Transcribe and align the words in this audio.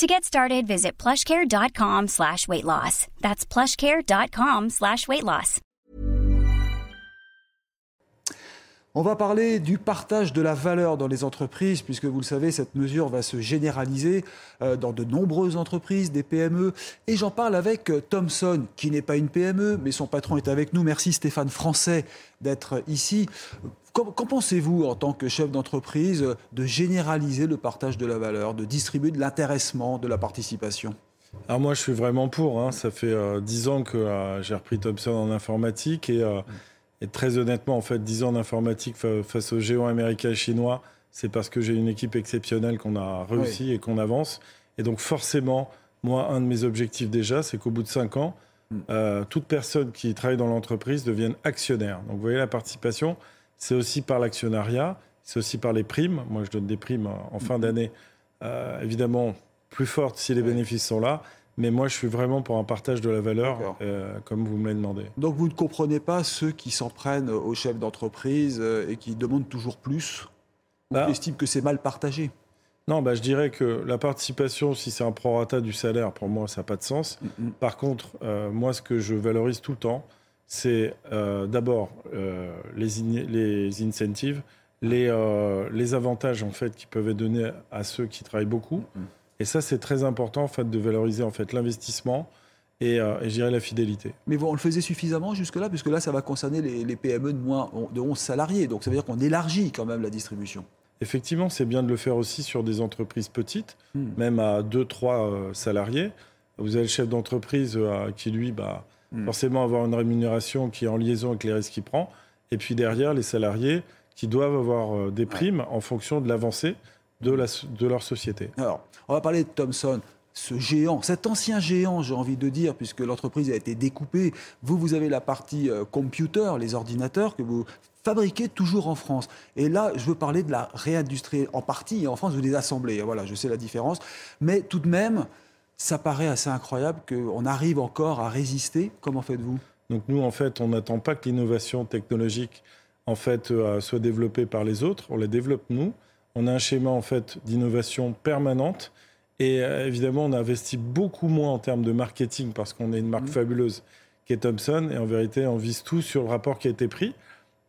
To 0.00 0.06
get 0.06 0.24
started, 0.24 0.66
visit 0.66 0.92
plushcare.com 0.96 2.08
slash 2.08 2.48
weight 2.48 2.64
loss. 2.64 3.06
That's 3.20 3.44
plushcare.com 3.44 4.70
slash 4.70 5.06
weight 5.06 5.22
loss. 5.22 5.60
On 8.94 9.02
va 9.02 9.14
parler 9.14 9.60
du 9.60 9.76
partage 9.76 10.32
de 10.32 10.40
la 10.40 10.54
valeur 10.54 10.96
dans 10.96 11.06
les 11.06 11.22
entreprises, 11.22 11.82
puisque 11.82 12.06
vous 12.06 12.20
le 12.20 12.24
savez, 12.24 12.50
cette 12.50 12.74
mesure 12.74 13.10
va 13.10 13.20
se 13.20 13.42
généraliser 13.42 14.24
euh, 14.62 14.74
dans 14.76 14.92
de 14.92 15.04
nombreuses 15.04 15.58
entreprises, 15.58 16.10
des 16.10 16.22
PME. 16.22 16.72
Et 17.06 17.18
j'en 17.18 17.30
parle 17.30 17.54
avec 17.54 17.90
euh, 17.90 18.00
Thomson, 18.00 18.64
qui 18.76 18.90
n'est 18.90 19.02
pas 19.02 19.16
une 19.16 19.28
PME, 19.28 19.78
mais 19.84 19.92
son 19.92 20.06
patron 20.06 20.38
est 20.38 20.48
avec 20.48 20.72
nous. 20.72 20.82
Merci 20.82 21.12
Stéphane 21.12 21.50
Français 21.50 22.06
d'être 22.40 22.82
ici. 22.88 23.28
Qu'en 24.04 24.26
pensez-vous 24.26 24.84
en 24.84 24.94
tant 24.94 25.12
que 25.12 25.28
chef 25.28 25.50
d'entreprise 25.50 26.26
de 26.52 26.64
généraliser 26.64 27.46
le 27.46 27.56
partage 27.56 27.98
de 27.98 28.06
la 28.06 28.18
valeur, 28.18 28.54
de 28.54 28.64
distribuer 28.64 29.10
de 29.10 29.18
l'intéressement, 29.18 29.98
de 29.98 30.08
la 30.08 30.18
participation? 30.18 30.94
Alors 31.48 31.60
moi, 31.60 31.74
je 31.74 31.80
suis 31.80 31.92
vraiment 31.92 32.28
pour. 32.28 32.60
Hein. 32.60 32.72
Ça 32.72 32.90
fait 32.90 33.12
euh, 33.12 33.40
dix 33.40 33.68
ans 33.68 33.82
que 33.82 34.40
j'ai 34.42 34.54
repris 34.54 34.78
Thomson 34.78 35.12
en 35.12 35.30
informatique 35.30 36.10
et 36.10 36.24
et 37.00 37.06
très 37.06 37.38
honnêtement, 37.38 37.76
en 37.76 37.80
fait, 37.80 38.02
10 38.02 38.24
ans 38.24 38.32
d'informatique 38.32 38.96
face 38.96 39.52
aux 39.52 39.60
géants 39.60 39.86
américains 39.86 40.30
et 40.30 40.34
chinois, 40.34 40.82
c'est 41.10 41.30
parce 41.30 41.48
que 41.48 41.60
j'ai 41.60 41.74
une 41.74 41.88
équipe 41.88 42.14
exceptionnelle 42.14 42.78
qu'on 42.78 42.96
a 42.96 43.24
réussi 43.24 43.72
et 43.72 43.78
qu'on 43.78 43.98
avance. 43.98 44.40
Et 44.78 44.82
donc 44.82 44.98
forcément, 44.98 45.70
moi, 46.02 46.30
un 46.30 46.40
de 46.40 46.46
mes 46.46 46.62
objectifs 46.62 47.10
déjà, 47.10 47.42
c'est 47.42 47.58
qu'au 47.58 47.70
bout 47.70 47.82
de 47.82 47.88
5 47.88 48.16
ans, 48.16 48.36
mm. 48.70 48.78
euh, 48.90 49.24
toute 49.28 49.44
personne 49.44 49.92
qui 49.92 50.14
travaille 50.14 50.36
dans 50.36 50.46
l'entreprise 50.46 51.02
devienne 51.04 51.34
actionnaire. 51.42 52.00
Donc 52.06 52.16
vous 52.16 52.22
voyez, 52.22 52.36
la 52.36 52.46
participation, 52.46 53.16
c'est 53.60 53.76
aussi 53.76 54.02
par 54.02 54.18
l'actionnariat, 54.18 54.98
c'est 55.22 55.38
aussi 55.38 55.58
par 55.58 55.72
les 55.72 55.84
primes. 55.84 56.22
Moi, 56.28 56.42
je 56.42 56.50
donne 56.50 56.66
des 56.66 56.76
primes 56.76 57.06
en 57.06 57.38
fin 57.38 57.58
mm. 57.58 57.60
d'année, 57.60 57.92
euh, 58.42 58.80
évidemment 58.80 59.36
plus 59.68 59.86
fortes 59.86 60.16
si 60.16 60.34
les 60.34 60.42
bénéfices 60.42 60.84
sont 60.84 60.98
là. 60.98 61.22
Mais 61.56 61.70
moi, 61.70 61.88
je 61.88 61.94
suis 61.94 62.08
vraiment 62.08 62.40
pour 62.40 62.56
un 62.56 62.64
partage 62.64 63.00
de 63.02 63.10
la 63.10 63.20
valeur, 63.20 63.76
euh, 63.82 64.18
comme 64.24 64.46
vous 64.46 64.56
me 64.56 64.64
l'avez 64.64 64.76
demandé. 64.76 65.02
Donc, 65.18 65.36
vous 65.36 65.46
ne 65.46 65.52
comprenez 65.52 66.00
pas 66.00 66.24
ceux 66.24 66.52
qui 66.52 66.70
s'en 66.70 66.88
prennent 66.88 67.28
aux 67.28 67.54
chefs 67.54 67.78
d'entreprise 67.78 68.58
euh, 68.60 68.88
et 68.88 68.96
qui 68.96 69.14
demandent 69.14 69.48
toujours 69.48 69.76
plus 69.76 70.26
Ou 70.90 70.94
bah, 70.94 71.04
qui 71.04 71.12
estiment 71.12 71.36
que 71.36 71.44
c'est 71.44 71.60
mal 71.60 71.82
partagé? 71.82 72.30
Non, 72.88 73.02
bah, 73.02 73.14
je 73.14 73.20
dirais 73.20 73.50
que 73.50 73.84
la 73.86 73.98
participation, 73.98 74.74
si 74.74 74.90
c'est 74.90 75.04
un 75.04 75.12
prorata 75.12 75.60
du 75.60 75.74
salaire, 75.74 76.12
pour 76.12 76.28
moi, 76.28 76.48
ça 76.48 76.60
n'a 76.60 76.64
pas 76.64 76.76
de 76.76 76.82
sens. 76.82 77.18
Mm. 77.38 77.50
Par 77.50 77.76
contre, 77.76 78.06
euh, 78.22 78.50
moi, 78.50 78.72
ce 78.72 78.80
que 78.80 78.98
je 78.98 79.14
valorise 79.14 79.60
tout 79.60 79.72
le 79.72 79.78
temps, 79.78 80.04
c'est 80.52 80.94
d'abord 81.48 81.92
les, 82.76 83.26
les 83.28 83.82
incentives, 83.82 84.42
les, 84.82 85.08
les 85.70 85.94
avantages 85.94 86.42
en 86.42 86.50
fait 86.50 86.74
qui 86.74 86.86
peuvent 86.86 87.08
être 87.08 87.16
donnés 87.16 87.50
à 87.70 87.84
ceux 87.84 88.06
qui 88.06 88.24
travaillent 88.24 88.46
beaucoup. 88.46 88.82
Mm, 88.96 89.00
et 89.40 89.46
ça, 89.46 89.62
c'est 89.62 89.78
très 89.78 90.04
important 90.04 90.42
en 90.44 90.48
fait, 90.48 90.68
de 90.68 90.78
valoriser 90.78 91.22
en 91.22 91.30
fait, 91.30 91.52
l'investissement 91.54 92.28
et, 92.80 93.00
euh, 93.00 93.26
gérer 93.28 93.50
la 93.50 93.58
fidélité. 93.58 94.14
Mais 94.26 94.40
on 94.42 94.52
le 94.52 94.58
faisait 94.58 94.82
suffisamment 94.82 95.34
jusque-là, 95.34 95.70
puisque 95.70 95.86
là, 95.86 95.98
ça 95.98 96.12
va 96.12 96.22
concerner 96.22 96.60
les, 96.60 96.96
PME 96.96 97.32
de 97.32 97.38
moins 97.38 97.70
de 97.92 98.00
11 98.00 98.18
salariés. 98.18 98.66
Donc 98.66 98.84
ça 98.84 98.90
veut 98.90 98.96
dire 98.96 99.04
qu'on 99.04 99.18
élargit 99.18 99.72
quand 99.72 99.86
même 99.86 100.02
la 100.02 100.10
distribution. 100.10 100.64
Effectivement, 101.00 101.48
c'est 101.48 101.64
bien 101.64 101.82
de 101.82 101.88
le 101.88 101.96
faire 101.96 102.16
aussi 102.16 102.42
sur 102.42 102.62
des 102.62 102.82
entreprises 102.82 103.28
petites, 103.28 103.78
hmm. 103.94 104.08
même 104.18 104.38
à 104.38 104.60
2-3 104.60 105.04
euh, 105.04 105.54
salariés. 105.54 106.12
Vous 106.58 106.76
avez 106.76 106.84
le 106.84 106.90
chef 106.90 107.08
d'entreprise 107.08 107.78
euh, 107.78 108.10
qui, 108.14 108.30
lui, 108.30 108.50
va 108.50 108.84
hmm. 109.12 109.24
forcément 109.24 109.64
avoir 109.64 109.84
une 109.86 109.94
rémunération 109.94 110.70
qui 110.70 110.84
est 110.84 110.88
en 110.88 110.96
liaison 110.96 111.30
avec 111.30 111.44
les 111.44 111.52
risques 111.52 111.72
qu'il 111.72 111.82
prend. 111.82 112.10
Et 112.50 112.56
puis 112.56 112.74
derrière, 112.74 113.14
les 113.14 113.22
salariés 113.22 113.82
qui 114.16 114.26
doivent 114.26 114.56
avoir 114.56 115.10
des 115.10 115.24
primes 115.24 115.64
en 115.70 115.80
fonction 115.80 116.20
de 116.20 116.28
l'avancée 116.28 116.74
de, 117.20 117.32
la, 117.32 117.46
de 117.78 117.86
leur 117.86 118.02
société. 118.02 118.50
Alors, 118.58 118.80
on 119.08 119.14
va 119.14 119.20
parler 119.20 119.44
de 119.44 119.48
Thomson 119.48 120.00
ce 120.32 120.58
géant, 120.58 121.02
cet 121.02 121.26
ancien 121.26 121.60
géant, 121.60 122.02
j'ai 122.02 122.14
envie 122.14 122.36
de 122.36 122.48
dire, 122.48 122.74
puisque 122.74 123.00
l'entreprise 123.00 123.50
a 123.50 123.54
été 123.54 123.74
découpée. 123.74 124.32
Vous, 124.62 124.78
vous 124.78 124.94
avez 124.94 125.08
la 125.08 125.20
partie 125.20 125.68
euh, 125.68 125.84
computer, 125.84 126.52
les 126.58 126.74
ordinateurs 126.74 127.36
que 127.36 127.42
vous 127.42 127.64
fabriquez 128.04 128.48
toujours 128.48 128.88
en 128.88 128.94
France. 128.94 129.28
Et 129.56 129.68
là, 129.68 129.92
je 129.96 130.06
veux 130.06 130.14
parler 130.14 130.42
de 130.42 130.50
la 130.50 130.70
réindustrie 130.72 131.46
en 131.52 131.62
partie, 131.62 132.04
et 132.04 132.06
en 132.06 132.16
France, 132.16 132.34
vous 132.34 132.40
les 132.40 132.54
assemblez. 132.54 133.02
Voilà, 133.02 133.26
je 133.26 133.34
sais 133.34 133.48
la 133.48 133.56
différence. 133.56 133.98
Mais 134.40 134.60
tout 134.60 134.78
de 134.78 134.88
même, 134.88 135.26
ça 135.80 135.96
paraît 135.96 136.26
assez 136.26 136.50
incroyable 136.50 137.00
qu'on 137.08 137.46
arrive 137.46 137.78
encore 137.78 138.20
à 138.20 138.28
résister. 138.28 138.92
Comment 139.00 139.22
faites-vous? 139.22 139.58
Donc 139.88 140.02
nous, 140.08 140.20
en 140.20 140.30
fait, 140.30 140.60
on 140.60 140.68
n'attend 140.68 140.98
pas 140.98 141.14
que 141.14 141.26
l'innovation 141.26 141.86
technologique 141.86 142.62
en 143.06 143.14
fait, 143.14 143.50
euh, 143.50 143.80
soit 143.80 143.98
développée 143.98 144.44
par 144.44 144.62
les 144.62 144.84
autres, 144.84 145.06
on 145.08 145.16
la 145.16 145.26
développe 145.26 145.64
nous. 145.70 145.94
On 146.34 146.46
a 146.46 146.52
un 146.52 146.58
schéma 146.58 146.90
en 146.90 147.00
fait 147.00 147.38
d'innovation 147.46 148.12
permanente 148.12 148.92
et 149.38 149.62
euh, 149.62 149.86
évidemment 149.86 150.26
on 150.26 150.32
a 150.32 150.38
investi 150.38 150.76
beaucoup 150.76 151.28
moins 151.28 151.50
en 151.50 151.58
termes 151.58 151.82
de 151.82 151.92
marketing 151.92 152.52
parce 152.52 152.74
qu'on 152.74 152.92
est 152.92 152.98
une 152.98 153.08
marque 153.08 153.24
mmh. 153.24 153.32
fabuleuse 153.32 153.82
qui 154.26 154.34
est 154.34 154.36
Thomson 154.36 154.90
et 154.92 154.98
en 154.98 155.06
vérité 155.06 155.46
on 155.46 155.56
vise 155.56 155.82
tout 155.82 156.02
sur 156.02 156.22
le 156.24 156.28
rapport 156.28 156.58
qui 156.58 156.68
a 156.68 156.70
été 156.70 156.88
pris 156.88 157.14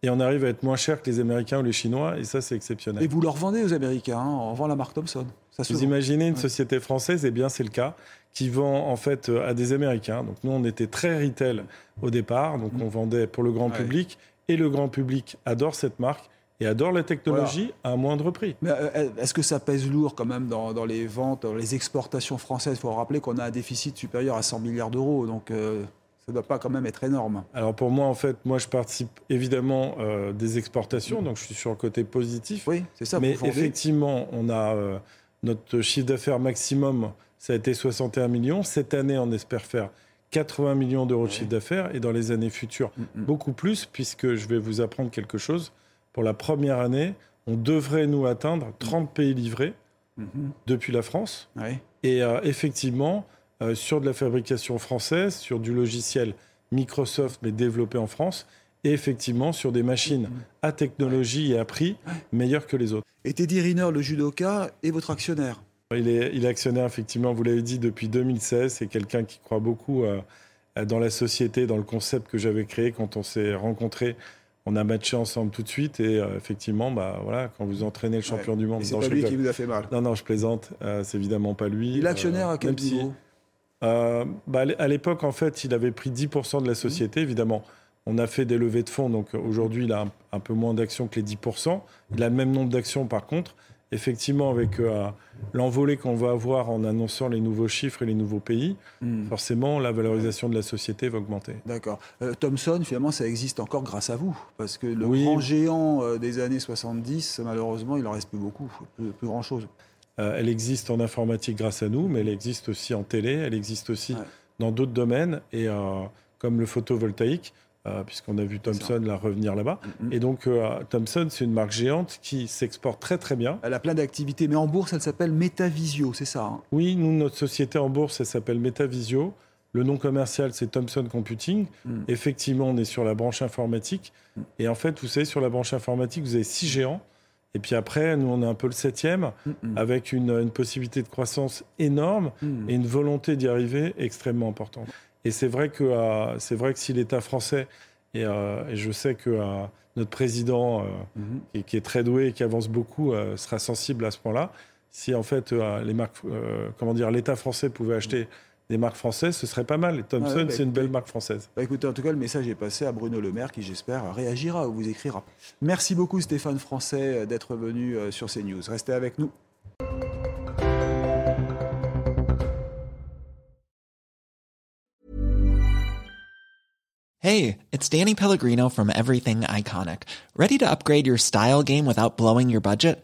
et 0.03 0.09
on 0.09 0.19
arrive 0.19 0.45
à 0.45 0.47
être 0.47 0.63
moins 0.63 0.75
cher 0.75 1.01
que 1.01 1.09
les 1.09 1.19
Américains 1.19 1.59
ou 1.59 1.63
les 1.63 1.72
Chinois 1.72 2.17
et 2.17 2.23
ça 2.23 2.41
c'est 2.41 2.56
exceptionnel. 2.56 3.03
Et 3.03 3.07
vous 3.07 3.22
leur 3.22 3.35
vendez 3.35 3.63
aux 3.63 3.73
Américains, 3.73 4.19
hein, 4.19 4.38
on 4.41 4.53
vend 4.53 4.67
la 4.67 4.75
marque 4.75 4.94
Thomson. 4.94 5.25
Ça 5.51 5.63
vous 5.69 5.84
imaginez 5.84 6.28
une 6.28 6.38
société 6.38 6.79
française, 6.79 7.25
et 7.25 7.28
eh 7.28 7.31
bien 7.31 7.50
c'est 7.50 7.63
le 7.63 7.69
cas, 7.69 7.95
qui 8.34 8.50
vend 8.50 8.88
en 8.88 8.95
fait 8.95 9.29
euh, 9.29 9.47
à 9.47 9.53
des 9.53 9.73
Américains. 9.73 10.23
Donc 10.23 10.38
nous 10.44 10.51
on 10.51 10.63
était 10.63 10.88
très 10.88 11.23
retail 11.23 11.63
au 12.01 12.09
départ, 12.09 12.57
donc 12.57 12.73
mmh. 12.73 12.81
on 12.81 12.88
vendait 12.88 13.28
pour 13.28 13.44
le 13.44 13.51
grand 13.51 13.69
public 13.69 14.17
et 14.47 14.57
le 14.57 14.69
grand 14.69 14.90
public 14.90 15.38
adore 15.45 15.75
cette 15.75 16.00
marque 16.00 16.29
et 16.61 16.67
adore 16.67 16.91
la 16.91 17.03
technologie 17.03 17.73
à 17.84 17.90
un 17.91 17.95
moindre 17.95 18.29
prix. 18.31 18.56
Mais 18.61 18.69
euh, 18.69 19.09
est-ce 19.17 19.34
que 19.34 19.41
ça 19.41 19.59
pèse 19.59 19.90
lourd 19.90 20.13
quand 20.16 20.25
même 20.25 20.47
dans, 20.47 20.85
les 20.85 21.07
ventes, 21.07 21.44
dans 21.44 21.56
les 21.56 21.73
exportations 21.75 22.38
françaises? 22.38 22.78
Il 22.78 22.81
faut 22.81 22.94
rappeler 22.94 23.19
qu'on 23.19 23.38
a 23.38 23.45
un 23.45 23.51
déficit 23.51 23.97
supérieur 23.97 24.38
à 24.38 24.44
100 24.44 24.59
milliards 24.59 24.91
d'euros, 24.91 25.25
donc 25.25 25.50
euh, 25.50 25.84
ça 26.31 26.40
ne 26.40 26.42
doit 26.42 26.47
pas 26.47 26.59
quand 26.59 26.69
même 26.69 26.86
être 26.86 27.03
énorme. 27.03 27.44
Alors 27.53 27.75
pour 27.75 27.92
moi, 27.92 28.06
en 28.08 28.14
fait, 28.14 28.38
moi 28.46 28.58
je 28.58 28.68
participe 28.68 29.19
évidemment 29.30 29.96
euh, 30.00 30.31
des 30.34 30.58
exportations, 30.58 31.22
donc 31.22 31.38
je 31.38 31.44
suis 31.44 31.56
sur 31.56 31.72
le 31.72 31.75
côté 31.75 32.03
positif. 32.03 32.68
Oui, 32.68 32.84
c'est 32.96 33.06
ça. 33.06 33.19
Mais 33.19 33.31
effectivement, 33.31 34.28
on 34.31 34.50
a 34.50 34.75
notre 35.44 35.81
chiffre 35.81 36.06
d'affaires 36.08 36.40
maximum, 36.40 37.12
ça 37.38 37.53
a 37.53 37.56
été 37.56 37.74
61 37.74 38.28
millions. 38.28 38.64
Cette 38.64 38.94
année, 38.94 39.18
on 39.18 39.31
espère 39.31 39.64
faire 39.64 39.90
80 40.30 40.75
millions 40.75 41.06
d'euros 41.06 41.28
de 41.28 41.31
chiffre 41.31 41.50
d'affaires 41.50 41.94
et 41.96 42.00
dans 42.00 42.12
les 42.12 42.31
années 42.31 42.50
futures, 42.50 42.91
mm, 42.96 43.02
mm. 43.02 43.25
beaucoup 43.25 43.52
plus, 43.52 43.86
puisque 43.86 44.36
je 44.36 44.47
vais 44.47 44.59
vous 44.59 44.80
apprendre 44.80 45.12
quelque 45.12 45.38
chose 45.38 45.74
pour 46.14 46.24
la 46.24 46.34
première 46.34 46.80
année, 46.80 47.16
on 47.47 47.56
devrait 47.56 48.08
nous 48.08 48.25
atteindre 48.25 48.74
30 48.80 49.14
pays 49.14 49.34
livrés 49.34 49.74
mhm. 50.18 50.52
depuis 50.68 50.91
la 50.94 51.02
France. 51.02 51.50
Et 52.03 52.22
euh, 52.22 52.40
effectivement, 52.44 53.25
euh, 53.61 53.75
sur 53.75 54.01
de 54.01 54.05
la 54.05 54.13
fabrication 54.13 54.77
française, 54.79 55.35
sur 55.35 55.59
du 55.59 55.73
logiciel 55.73 56.33
Microsoft, 56.72 57.39
mais 57.44 57.51
développé 57.51 57.97
en 57.97 58.07
France, 58.07 58.47
et 58.83 58.91
effectivement 58.91 59.51
sur 59.51 59.72
des 59.72 59.83
machines 59.83 60.29
à 60.61 60.72
technologie 60.72 61.51
et 61.51 61.59
à 61.59 61.66
prix 61.66 61.97
meilleurs 62.31 62.66
que 62.66 62.77
les 62.77 62.94
autres. 62.94 63.05
Et 63.23 63.33
Teddy 63.33 63.61
Riner, 63.61 63.89
le 63.94 64.01
judoka, 64.01 64.72
est 64.81 64.91
votre 64.91 65.11
actionnaire? 65.11 65.61
Il 65.95 66.07
est, 66.07 66.31
il 66.33 66.45
est 66.45 66.47
actionnaire, 66.47 66.85
effectivement, 66.85 67.33
vous 67.33 67.44
l'avez 67.44 67.61
dit, 67.61 67.77
depuis 67.77 68.07
2016. 68.07 68.73
C'est 68.73 68.88
quelqu'un 68.88 69.23
qui 69.25 69.39
croit 69.39 69.59
beaucoup 69.59 70.05
euh, 70.05 70.22
dans 70.85 70.99
la 70.99 71.09
société, 71.09 71.67
dans 71.67 71.78
le 71.78 71.83
concept 71.83 72.31
que 72.31 72.38
j'avais 72.38 72.66
créé 72.66 72.93
quand 72.93 73.17
on 73.17 73.23
s'est 73.23 73.53
rencontrés 73.53 74.16
on 74.66 74.75
a 74.75 74.84
matché 74.84 75.17
ensemble 75.17 75.52
tout 75.52 75.64
de 75.64 75.67
suite 75.67 75.99
et 75.99 76.19
euh, 76.19 76.37
effectivement, 76.37 76.91
bah 76.91 77.19
voilà, 77.23 77.49
quand 77.57 77.66
vous 77.66 77.84
entraînez 77.84 78.17
le 78.17 78.23
champion 78.23 78.55
du 78.55 78.67
monde, 78.67 78.84
c'est 78.84 78.97
pas 78.97 79.07
lui 79.07 79.23
qui 79.23 79.35
vous 79.35 79.47
a 79.47 79.53
fait 79.53 79.66
mal. 79.66 79.85
Non, 79.91 80.02
non, 80.02 80.16
je 80.16 80.23
plaisante. 80.23 80.72
Euh, 80.81 81.03
c'est 81.03 81.17
évidemment 81.17 81.53
pas 81.55 81.67
lui. 81.67 81.97
Il 81.97 82.05
est 82.05 82.09
actionnaire 82.09 82.49
à 82.49 82.57
quel 82.57 82.75
niveau? 82.75 83.14
Bah, 83.81 84.66
À 84.78 84.87
l'époque, 84.87 85.23
en 85.23 85.31
fait, 85.31 85.63
il 85.63 85.73
avait 85.73 85.91
pris 85.91 86.11
10% 86.11 86.61
de 86.61 86.67
la 86.67 86.75
société, 86.75 87.22
évidemment. 87.22 87.63
On 88.05 88.17
a 88.17 88.25
fait 88.25 88.45
des 88.45 88.57
levées 88.57 88.83
de 88.83 88.89
fonds, 88.89 89.09
donc 89.09 89.33
aujourd'hui, 89.33 89.85
il 89.85 89.93
a 89.93 90.07
un 90.31 90.39
peu 90.39 90.53
moins 90.53 90.73
d'actions 90.73 91.07
que 91.07 91.19
les 91.19 91.25
10%. 91.25 91.81
Il 92.16 92.23
a 92.23 92.29
le 92.29 92.35
même 92.35 92.51
nombre 92.51 92.69
d'actions, 92.69 93.05
par 93.05 93.28
contre 93.28 93.55
effectivement, 93.91 94.49
avec 94.49 94.79
euh, 94.79 95.07
l'envolée 95.53 95.97
qu'on 95.97 96.16
va 96.16 96.31
avoir 96.31 96.69
en 96.69 96.83
annonçant 96.83 97.28
les 97.28 97.41
nouveaux 97.41 97.67
chiffres 97.67 98.03
et 98.03 98.05
les 98.05 98.13
nouveaux 98.13 98.39
pays, 98.39 98.78
hmm. 99.01 99.25
forcément, 99.25 99.79
la 99.79 99.91
valorisation 99.91 100.47
de 100.49 100.55
la 100.55 100.61
société 100.61 101.09
va 101.09 101.17
augmenter. 101.17 101.55
D'accord. 101.66 101.99
Euh, 102.22 102.33
Thomson, 102.33 102.81
finalement, 102.83 103.11
ça 103.11 103.28
existe 103.28 103.59
encore 103.59 103.83
grâce 103.83 104.09
à 104.09 104.16
vous, 104.16 104.37
parce 104.57 104.78
que 104.78 104.87
le 104.87 105.07
grand 105.07 105.39
géant 105.39 106.03
euh, 106.03 106.17
des 106.17 106.39
années 106.39 106.59
70, 106.59 107.41
malheureusement, 107.43 107.97
il 107.97 108.07
en 108.07 108.11
reste 108.11 108.29
plus 108.29 108.39
beaucoup, 108.39 108.72
plus, 108.95 109.28
grand-chose. 109.28 109.67
Elle 110.38 110.50
existe 110.50 110.90
en 110.90 111.00
informatique 111.00 111.58
grâce 111.58 111.84
à 111.84 111.90
nous, 111.90 112.08
mais 112.08 112.22
elle 112.22 112.29
existe 112.29 112.70
aussi 112.70 112.94
en 112.94 113.03
télé, 113.03 113.34
elle 113.34 113.53
existe 113.53 113.90
aussi 113.90 114.16
dans 114.59 114.72
d'autres 114.72 114.91
domaines, 114.94 115.41
et 115.52 115.68
comme 116.40 116.59
le 116.59 116.66
photovoltaïque. 116.66 117.53
euh, 117.88 118.03
puisqu'on 118.03 118.38
a 118.38 118.44
vu 118.44 118.59
Thomson 118.59 119.02
la 119.03 119.16
revenir 119.16 119.56
là-bas. 119.56 119.79
Et 120.12 120.20
donc, 120.20 120.46
euh, 120.46 120.79
Thomson, 120.90 121.28
c'est 121.29 121.46
une 121.46 121.53
marque 121.53 121.72
géante 121.72 122.20
qui 122.22 122.47
s'exporte 122.47 123.02
très 123.02 123.18
très 123.18 123.35
bien. 123.35 123.59
Elle 123.64 123.73
a 123.73 123.79
plein 123.79 123.96
d'activités, 123.96 124.47
mais 124.47 124.56
en 124.56 124.68
bourse, 124.68 124.94
elle 124.94 125.02
s'appelle 125.02 125.32
Metavisio, 125.32 126.14
c'est 126.14 126.26
ça 126.26 126.44
hein? 126.44 126.62
Oui, 126.72 126.96
nous, 126.96 127.12
notre 127.12 127.38
société 127.38 127.79
en 127.79 127.90
bourse, 127.90 128.20
elle 128.20 128.28
s'appelle 128.28 128.59
Metavisio. 128.59 129.34
Le 129.74 129.84
nom 129.84 129.97
commercial, 129.97 130.53
c'est 130.53 130.70
Thomson 130.70 131.06
Computing. 131.09 131.66
Mm. 131.85 132.02
Effectivement, 132.09 132.67
on 132.67 132.78
est 132.78 132.85
sur 132.85 133.03
la 133.03 133.16
branche 133.16 133.41
informatique. 133.41 134.12
Et 134.59 134.67
en 134.67 134.76
fait, 134.76 135.00
vous 135.00 135.08
savez, 135.08 135.26
sur 135.26 135.41
la 135.41 135.50
branche 135.50 135.74
informatique, 135.74 136.24
vous 136.24 136.35
avez 136.35 136.44
six 136.44 136.67
géants. 136.67 137.02
Et 137.53 137.59
puis 137.59 137.76
après, 137.76 138.16
nous, 138.16 138.28
on 138.28 138.42
est 138.42 138.46
un 138.46 138.53
peu 138.53 138.68
le 138.68 138.74
septième, 138.74 139.32
Mm, 139.46 139.78
avec 139.78 140.14
une, 140.14 140.30
une 140.32 140.52
possibilité 140.52 141.02
de 141.02 141.08
croissance 141.08 141.64
énorme 141.80 142.32
Mm. 142.42 142.70
et 142.70 142.74
une 142.76 142.88
volonté 142.88 143.36
d'y 143.36 143.48
arriver 143.48 143.94
extrêmement 143.98 144.48
importante. 144.50 144.88
Et 145.26 145.32
c'est 145.32 145.48
vrai 145.48 145.70
que, 145.70 145.84
euh, 145.84 146.40
c'est 146.40 146.56
vrai 146.56 146.74
que 146.74 146.80
si 146.80 146.94
l'État 146.94 147.22
français, 147.22 147.68
et, 148.14 148.24
euh, 148.26 148.68
et 148.70 148.76
je 148.76 148.92
sais 148.92 149.16
que 149.16 149.30
euh, 149.30 149.44
notre 149.96 150.09
président, 150.09 150.84
Mhm. 151.16 151.42
qui, 151.53 151.64
qui 151.64 151.78
est 151.78 151.82
très 151.86 152.03
doué 152.03 152.28
et 152.28 152.32
qui 152.32 152.44
avance 152.44 152.70
beaucoup, 152.70 153.14
sera 153.36 153.59
sensible 153.59 154.06
à 154.06 154.12
ce 154.12 154.18
point-là, 154.20 154.52
si 154.90 155.14
en 155.14 155.24
fait 155.24 155.52
les 155.52 155.94
marques, 155.94 156.18
comment 156.78 156.94
dire, 156.94 157.12
l'État 157.12 157.36
français 157.36 157.70
pouvait 157.70 157.96
acheter 157.96 158.28
des 158.72 158.78
marques 158.78 158.96
françaises, 158.96 159.35
ce 159.35 159.46
serait 159.46 159.66
pas 159.66 159.78
mal. 159.78 160.00
Et 160.00 160.03
Thomson, 160.03 160.32
Ah 160.32 160.35
ouais, 160.38 160.46
bah, 160.46 160.53
c'est 160.56 160.64
une 160.64 160.72
belle 160.72 160.90
marque 160.90 161.08
française. 161.08 161.50
Bah, 161.56 161.62
écoutez, 161.62 161.88
en 161.88 161.94
tout 161.94 162.02
cas, 162.02 162.12
le 162.12 162.18
message 162.18 162.47
est 162.47 162.56
passé 162.56 162.85
à 162.85 162.91
Bruno 162.91 163.20
Le 163.20 163.32
Maire 163.32 163.52
qui, 163.52 163.62
j'espère, 163.62 164.16
réagira 164.16 164.68
ou 164.68 164.73
vous 164.73 164.88
écrira. 164.90 165.23
Merci 165.62 165.94
beaucoup, 165.94 166.22
Stéphane 166.22 166.58
Français, 166.58 167.18
euh, 167.20 167.26
d'être 167.26 167.56
venu 167.56 167.97
euh, 167.97 168.12
sur 168.12 168.28
CNews. 168.32 168.62
Restez 168.68 168.94
avec 168.94 169.20
nous. 169.20 169.29
Hey, 177.20 177.58
it's 177.72 177.88
Danny 177.88 178.16
Pellegrino 178.16 178.70
from 178.70 178.90
Everything 178.90 179.41
Iconic. 179.41 180.03
Ready 180.35 180.58
to 180.59 180.67
upgrade 180.67 181.06
your 181.06 181.17
style 181.17 181.62
game 181.62 181.85
without 181.85 182.17
blowing 182.17 182.50
your 182.50 182.62
budget? 182.62 183.03